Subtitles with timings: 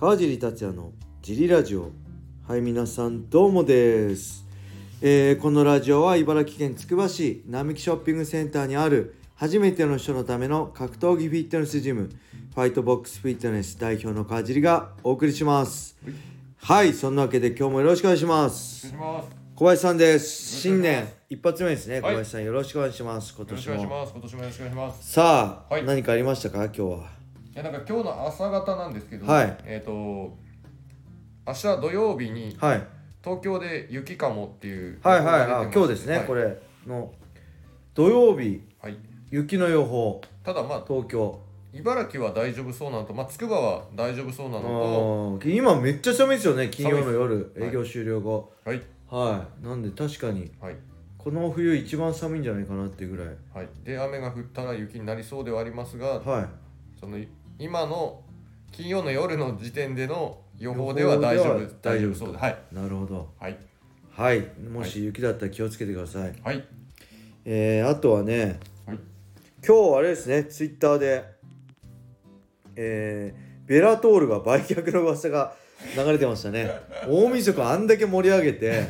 [0.00, 1.90] 川尻達也のジリラジオ。
[2.48, 4.46] はい皆さんどうもです、
[5.02, 12.08] えーこのラジオは茨城県つくば市並木ショッピングセンターにある初めての人のための格闘技フィットネスジム
[12.54, 15.98] ファイトボックスフィットネス代表の川尻がお送りします。
[16.62, 18.94] はいそんなわけで今日もよろしくお願いします。
[19.54, 20.60] 小林さんです。
[20.62, 22.00] 新年一発目ですね。
[22.00, 22.14] 小はい。
[22.14, 23.34] 林さんよろしくお願いします。
[23.36, 24.12] 今よろし年もくお願いします。
[24.14, 25.12] 今年もよろしくお願いします。
[25.12, 25.84] さあ、はい。
[25.84, 26.64] 何かありましたか？
[26.64, 27.19] 今日は。
[27.19, 27.19] い
[27.64, 29.56] やなんか今日の朝方なんですけど、はい。
[29.64, 29.92] えっ、と
[31.46, 32.86] 明日土曜日にはい。
[33.22, 35.46] 東京で雪かもっていうはいはい。
[35.46, 36.26] はい今日ですね、はい。
[36.26, 36.58] これ。
[36.86, 37.12] の
[37.94, 38.62] 土曜日。
[38.80, 38.96] はい。
[39.30, 40.20] 雪の予報。
[40.42, 41.38] ただまあ東京。
[41.72, 47.52] 茨城は大丈夫そうなのと、まあつくばは大丈夫そうなあのー今めっちゃ寒いですよね金曜の夜。
[47.56, 48.52] 営業終了後。
[48.64, 48.82] と、はい。
[49.08, 50.50] はい、なんで確かに。
[50.60, 50.76] はい。
[51.18, 53.26] この冬一番寒いんじゃないかなっていうぐらい。
[53.54, 53.68] はい。
[53.84, 56.48] で雨が降ったら雪になりそうではありますが、はい。
[56.98, 57.18] その
[57.60, 58.22] 今の
[58.72, 61.66] 金曜の夜の時点での予報では大丈夫。
[61.82, 62.14] 大丈夫。
[62.14, 62.58] そうで、はい。
[62.72, 63.28] なるほど。
[63.38, 63.58] はい。
[64.10, 64.48] はい。
[64.72, 66.64] もし雪だったら気をつけてください、はい。
[67.44, 68.98] えー、あとはね、はい。
[69.66, 71.24] 今日あれですねツイッターで
[72.76, 75.54] えー、ベラトールが売却の噂が
[75.94, 76.70] 流れてましたね。
[77.06, 78.86] 大晦日あんだけ盛り上げて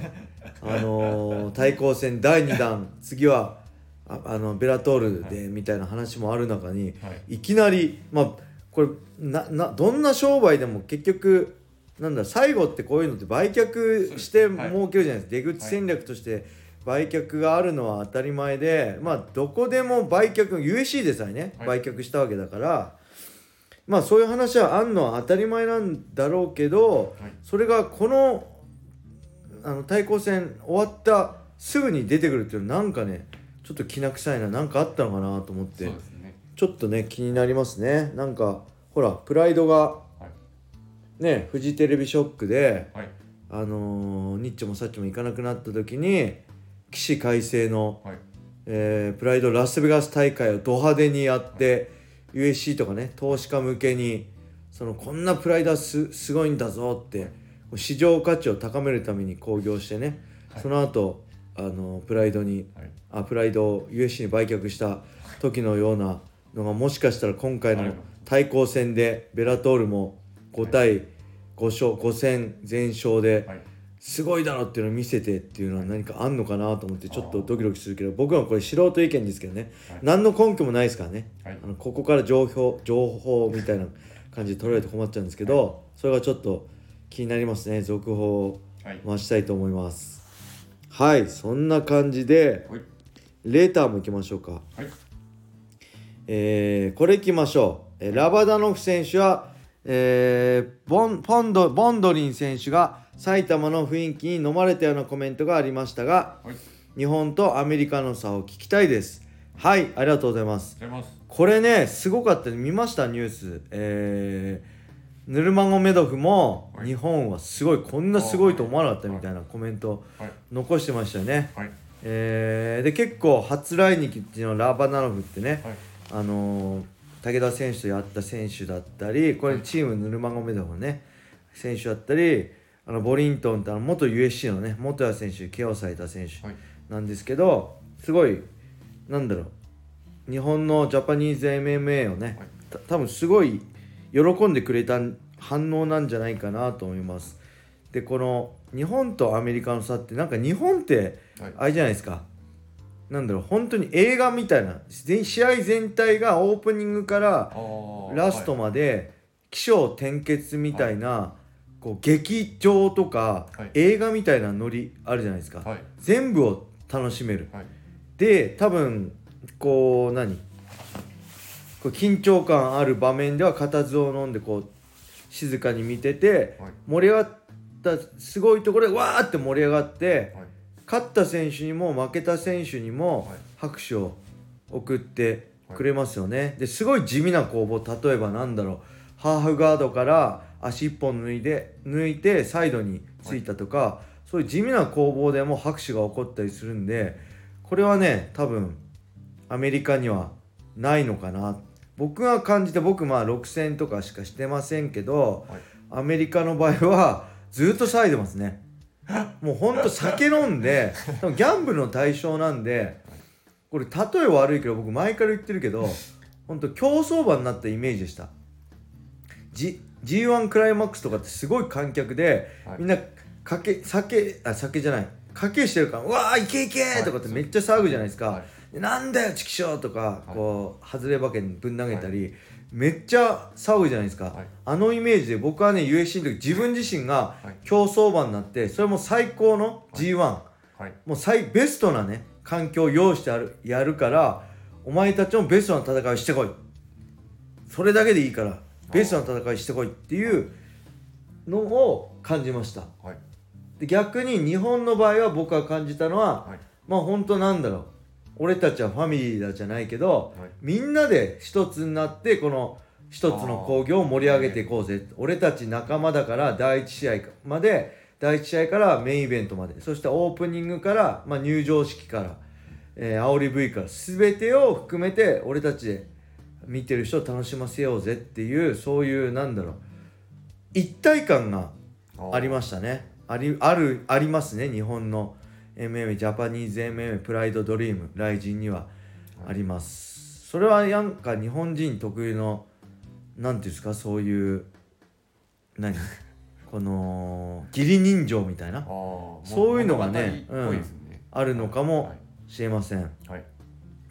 [0.62, 3.58] あのー 対抗戦第2弾次は
[4.06, 7.34] ああのベラトールでみたいな話もある中に、はい。
[7.34, 11.56] いきなりまあこれななどんな商売でも結局
[11.98, 16.46] なんだ最後ってこういうのって売却して儲けるじゃないですか、出口戦略として
[16.84, 21.80] 売却があるのは当たり前でまあどこでも売却 USC でさえね、はい。
[21.80, 22.96] 売却したわけだから
[23.86, 27.32] まあそういう話はあんのは当たり前なんだろうけどはい。
[27.42, 28.46] それがこの
[29.62, 33.26] あの対抗戦終わったすぐに出てくるっていうのはなんかね
[33.62, 35.84] ちょっときな臭いななんかあったのかなと思って。
[35.84, 36.09] そうですね
[36.60, 38.12] ちょっとね気になりますね。
[38.14, 40.02] なんかほらプライドがは
[41.18, 41.22] い。
[41.22, 43.08] ねフジテレビショックではい。
[43.48, 46.34] あのーニッチもサッチも行かなくなった時に
[46.90, 48.18] 起死回生の、はい。
[48.66, 51.92] えープライドラスベガス大会をド派手にやって、
[52.34, 54.26] USC とかね投資家向けに
[54.70, 57.32] そのこんなプライドはすすごいんだぞって
[57.74, 60.20] 市場価値を高めるために興行してね、
[60.52, 60.62] はい。
[60.62, 61.24] その後
[61.56, 62.90] あのプライドにはい。
[63.12, 64.98] あプライドを USC に売却した
[65.40, 66.20] 時のような
[66.54, 67.94] のがもしかしたら今回の
[68.24, 70.20] 対抗戦でベラトールも
[70.52, 71.06] 5対
[71.56, 73.60] 5勝5戦全勝ではい。
[74.02, 79.70] すごいだろっていうのを見せてっていうのは何かあんのかなと思ってちょっとドキドキするけど僕はこれ素人意見ですけどね。
[79.90, 79.98] はい。
[80.02, 81.30] 何の根拠もないですからね。
[81.44, 81.58] はい。
[81.62, 83.84] あのここから情報情報みたいな
[84.34, 86.66] 感じで取られて困っちゃうんですけどそれがちょっと
[87.10, 87.82] 気になりますね。
[87.82, 89.00] 続報をはい。
[89.06, 90.22] 回したいと思います。
[90.88, 91.28] はい。
[91.28, 92.80] そんな感じではい。
[93.44, 94.52] レーターもいきましょうか。
[94.52, 94.86] はい
[96.32, 99.48] えーこれいきましょう、えーラバダノフ選手は、
[99.84, 106.54] えーボンポンドボンドリン選手が埼玉の雰囲気に飲まれたようなコメントがありましたがはい。
[106.96, 109.22] 日本とアメリカの差を聞きたいです。
[109.56, 110.78] はいありがとうございます。
[111.26, 112.50] これねすごかった。
[112.50, 113.60] ね見ましたニュース。
[113.72, 114.80] えー
[115.32, 116.86] ヌルマゴメドフもはい。
[116.86, 120.30] 日本はすごいこんなすごいと思わなかったみたいなコメントはい。
[120.52, 121.50] 残してましたよね。
[121.56, 121.70] はい。
[122.04, 125.74] えーで結構初来日っていうのはラバナノフってね、はい
[126.10, 126.84] あのー
[127.22, 131.02] 武田選手とやった選手だったりこれチームヌルマゴメドフのね
[131.52, 132.50] 選手だったり
[132.86, 136.56] あのボリントンってあの元 USC のね元谷選手怪我をされた選手はい。
[136.88, 138.40] なんですけどすごい
[139.08, 139.42] なんだろ
[140.28, 142.38] う日本のジャパニーズ MMA をね、
[142.86, 143.60] 多分すごい
[144.12, 145.00] 喜んでくれた
[145.38, 147.38] 反応なんじゃないかなと思います。
[147.90, 151.52] でこの日本とアメリカの差ってなんか日本ってはい。
[151.56, 152.22] あれじゃないですか
[153.10, 157.52] なんだろう本当に映画みたいな全試合全体がオープニングから
[158.14, 159.12] ラストまで
[159.50, 161.34] 起承転結みたいな、
[161.80, 163.70] こう劇場とか、はい。
[163.74, 165.78] 映画みたいなノリあるじゃないですか、はい。
[165.98, 167.48] 全部を楽しめる。
[167.52, 167.66] はい。
[168.16, 169.12] で多分
[169.58, 170.36] こう何？
[171.82, 174.64] こう緊張感ある場面では固唾を飲んでこう
[175.30, 176.72] 静かに見ててはい。
[176.86, 177.38] 盛り上がっ
[177.82, 180.46] たすごいところでわーって盛り上がってはい
[180.90, 183.38] 勝った選手にも負けた選手にもはい。
[183.58, 184.16] 拍手を
[184.70, 186.56] 送ってくれますよね。
[186.58, 187.84] ですごい地味な攻防。
[188.02, 188.78] 例えばなんだろう。
[189.16, 197.18] ハーフガードから足一本抜いて抜いてサイドについたとか、そういう地味な攻防でも拍手が起こったりするんで
[197.62, 198.76] これはね多分
[199.48, 200.30] アメリカには
[200.76, 201.58] ないのかな。
[201.98, 205.60] 僕が感じて僕まあ6戦とかしかしてませんけど、はい。
[205.90, 208.59] アメリカの場合はずっと騒いでますね
[209.40, 213.00] もうほんと酒飲んで多分ギャンブルの対象なんで
[213.70, 215.88] これ例え悪いけど僕前から言ってるけど
[216.46, 218.28] 本当競走馬になったイメージでした。
[219.52, 222.76] じ G1 クライマックスとかってすごい観客で、はい。
[222.78, 222.96] みんな
[223.44, 225.08] かけ酒あ酒じゃない。
[225.34, 228.30] 賭けしてるから「うわーいけいけ!」とかってめっちゃ騒ぐじゃないですか。
[228.30, 230.34] はい「でなんだよチキショー!」とか、はい。
[230.34, 232.34] こう外れ馬券ぶん投げたり、
[232.70, 234.46] めっちゃ騒ぐじゃないですか、はい。
[234.64, 237.56] あのイメージで僕はね USC の時自分自身がはい。
[237.64, 240.42] 競走馬になってそれも最高の G1、は
[240.86, 240.92] い。
[241.04, 244.48] もう最ベストなね環境を用意してあるやるから
[244.84, 246.50] お前たちもベストな戦いをしてこい。
[247.68, 248.60] それだけでいいから
[248.92, 250.50] ベストな戦いしてこいっていう
[251.46, 252.82] のを感じました。
[253.02, 253.18] はい。
[253.80, 256.58] で逆に日本の場合は僕が感じたのは、はい。
[256.86, 257.84] まあ本当なんだろう
[258.42, 260.50] 俺たちはファミリーだじゃないけど、はい。
[260.62, 262.78] みんなで一つになってこの
[263.10, 265.06] 一つの興行を盛り上げていこうぜ。
[265.18, 269.78] 俺たち仲間だから第1試合まで第1試合からメインイベントまで。
[269.82, 272.38] そしてオープニングから、まあ、入場式から、
[272.96, 276.06] えー、煽り V から全てを含めて俺たちで
[276.66, 279.74] 見てる人を楽しませようぜっていうそういうなんだろう
[280.72, 281.72] 一体感が
[282.32, 283.06] ありましたね。
[283.28, 285.36] ありあるありますね日本の
[285.76, 288.86] MMA ジャパニーズ MMA プライドドリームライジンには
[289.46, 292.66] あります、それはなんか日本人特有の
[293.36, 294.64] なんていうんですかそういう
[295.78, 295.94] 何？
[296.70, 298.84] この義理人情みたいな？
[299.44, 301.22] そういうのがね物語っぽいですね。
[301.32, 302.12] あるのかも
[302.46, 303.44] しれません、はい。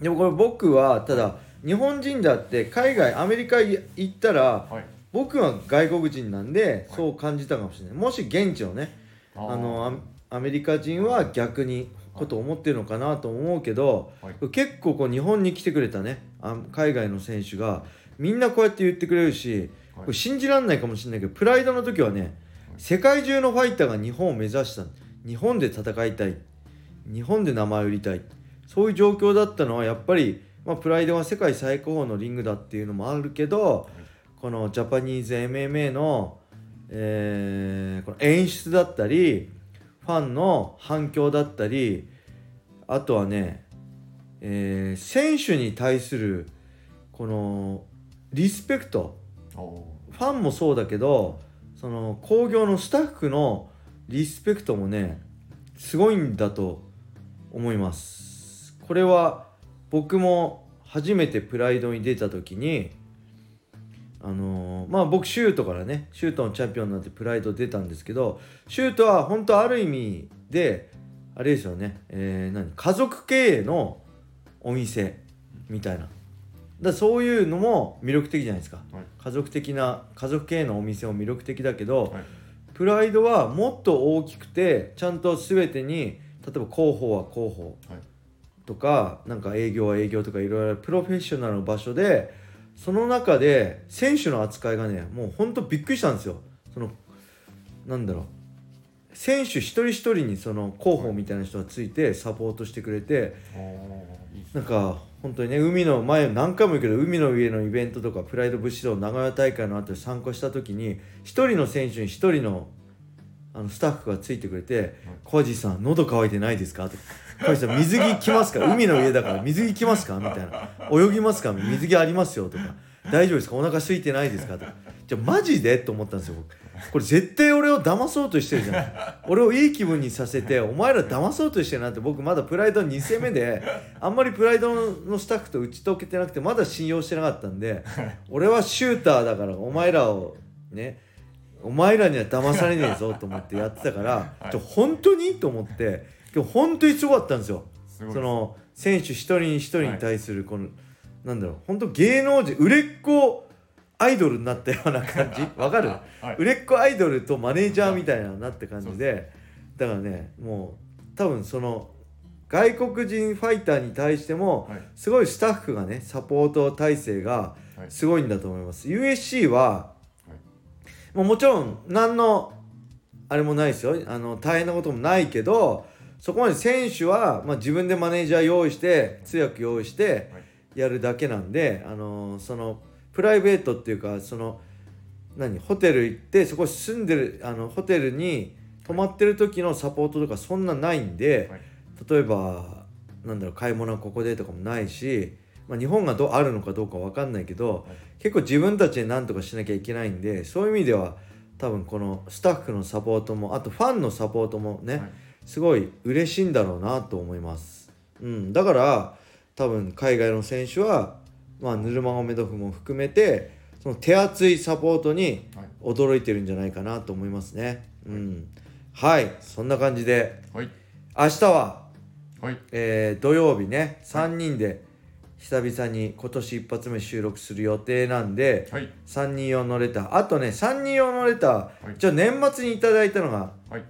[0.02, 1.36] でもこれ僕はただ
[1.66, 4.86] 日本人だって海外アメリカ行ったらはい。
[5.12, 6.96] 僕は外国人なんではい。
[6.96, 7.96] そう感じたかもしれない。
[7.96, 8.92] もし現地のね
[9.36, 14.50] あのアアメリカ人は逆にこと思ってるのかなと思うけど、はい。
[14.50, 17.84] 結構こう日本に来てくれたねあ海外の選手が
[18.18, 19.70] みんなこうやって言ってくれるし、
[20.12, 22.36] 信じられないかもしれないけどプライドの時はね
[22.78, 24.86] 世界中のファイターが日本を目指した
[25.26, 26.38] 日本で戦いたい。
[27.12, 28.22] 日本で名前を売りたい。
[28.68, 33.90] そういう状況だったのはやっぱり、まあ、プライドは世界最高峰のリングだっていうのもあるけど、
[34.40, 36.38] このジャパニーズ MMA の,、
[36.90, 39.50] えーこの演出だったり
[40.10, 42.10] ファンの反響だったり
[42.88, 43.64] あとはね、
[44.42, 46.50] えー選手に対する
[47.12, 47.84] この
[48.34, 49.20] リスペクト。
[49.56, 51.40] おファンもそうだけど
[51.76, 53.70] その興行のスタッフの
[54.08, 55.22] リスペクトもね
[55.78, 56.82] すごいんだと
[57.52, 58.76] 思います。
[58.88, 59.46] これは
[59.92, 62.90] 僕も初めてプライドに出た時に
[64.22, 70.90] あのーまあ僕シュートからねシュートのチャンピオンになってプライド出たんですけどシュートは本当ある意味で
[71.36, 74.02] あれですよね、えー何家族経営の
[74.62, 75.24] お店
[75.70, 76.10] みたいな。
[76.82, 79.04] だそういうのも魅力的じゃないですか、はい。
[79.22, 82.24] 家族的な家族経営のお店も魅力的だけど、はい。
[82.74, 88.00] プライドはもっと大きくてちゃんと全てに例えば広報は広報はい。
[88.66, 92.34] とかなんか営業は営業とかいろいろプロフェッショナルの場所で
[92.84, 96.38] その中で選手の扱いがねもうほんとびっくりしたんですよ。
[96.74, 96.90] その
[97.86, 98.26] なんだろう。
[99.14, 103.36] 選手一人一人にその広報みたいな人がついてサポートしてくれて
[104.54, 112.70] なんか本当にね海の前何回も言うけど海の上のイベントとかプライド武士道長屋大会の後に参加した時に一人の選手に一人の
[113.54, 116.96] あのスタッフがついてくれて「小路さん喉乾いてないですか?」と
[117.46, 118.60] 「小路さん水着着ますか？
[118.72, 122.76] 海の上だから水着着ますか?」みたいな「泳ぎますか水着ありますよ」とか
[123.12, 124.74] 「大丈夫ですかお腹空いてないですか?」とか
[125.08, 126.56] 「じゃあマジで?」と思ったんですよ僕
[126.94, 128.86] これ絶対俺を騙そうとしてるじゃん
[129.30, 133.62] 俺をいい気分にさせてお前ら騙そうとしてるなって僕まだプライド2戦目で
[134.00, 134.74] あんまりプライド
[135.06, 137.84] のスタッフと打ち解けてなくてまだ信用してなかったんで
[138.30, 140.38] 俺はシューターだからお前らを
[140.72, 141.00] ね
[141.62, 144.52] お前らには騙されねえぞと思ってやってたから、 はい。
[144.52, 145.36] ちょ本当に？
[145.36, 147.66] と思って今日本当にすごかったんですよ。
[147.88, 150.68] すその選手一人一人に対するこの、
[151.26, 153.46] なんだろう本当芸能人売れっ子
[153.98, 155.42] アイドルになったような感じ？
[155.62, 155.90] わかる？
[156.22, 156.36] はい。
[156.38, 159.30] 売れっ子アイドルとマネージャーみたいななって感じで
[159.76, 160.78] だからねも
[161.14, 161.90] う多分その
[162.48, 164.82] 外国人ファイターに対してもはい。
[164.96, 167.92] すごいスタッフがねサポート体制がはい。
[167.92, 169.99] すごいんだと思います、USC は、いもう
[171.14, 172.54] もちろん何の
[173.28, 173.96] あれもないですよ。
[174.08, 175.86] あの大変なこともないけど
[176.20, 180.44] そこまで選手は、まあ、自分でマネージャー用意して通訳用意してはい。
[180.76, 182.80] やるだけなんで、あのその
[183.12, 184.62] プライベートっていうかその
[185.36, 191.62] 何ホテル行ってそこ住んでるあのホテルに泊まってる時のサポートとかそんなないんで、はい。
[192.10, 192.86] 例えば
[193.26, 195.36] なんだろう買い物はここでとかもないし、
[195.70, 197.98] まあ、日本がどうあるのかどうかわかんないけど、はい。
[198.20, 201.16] 結構自分たちで何とかしなきゃいけないんでそういう意味では
[201.58, 205.10] 多分このスタッフのサポートもあとファンのサポートもね、はい。
[205.46, 209.16] すごい嬉しいんだろうなと思います、うん、だから
[209.56, 211.18] 多分海外の選手は、
[211.62, 215.70] まあ、ヌルマゴメドフも含めてその手厚いサポートにはい。
[215.82, 217.88] 驚いてるんじゃないかなと思いますね。
[218.06, 218.48] うん。
[218.92, 219.34] はい。
[219.40, 220.42] そんな感じで。
[220.54, 220.70] はい。
[221.18, 221.84] 明日は、
[222.42, 222.58] はい。
[222.74, 224.02] えー土曜日ね。
[224.04, 224.84] 3人で
[225.40, 228.90] 久々に今年一発目収録する予定なんで、はい。
[229.08, 230.16] 3人用のレター。
[230.16, 231.96] あとね3人用のレター、はい。
[231.98, 233.86] じゃあ年末にいただいたのがはい。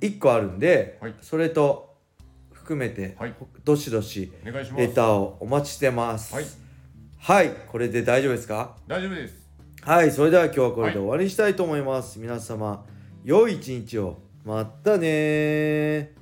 [0.00, 1.14] 1個あるんで、はい。
[1.20, 1.96] それと
[2.52, 3.34] 含めて、はい。
[3.64, 4.80] どしどしお願いします。
[4.80, 6.34] レターをお待ちしてます。
[6.34, 6.44] はい。
[7.18, 7.50] はい。
[7.68, 8.76] これで大丈夫ですか？
[8.88, 9.34] 大丈夫です。
[9.82, 10.10] はい。
[10.10, 12.86] それでは今日はこれで終わりにしたいと思います、皆様
[13.22, 14.22] 良い一日を。
[14.42, 16.19] またねー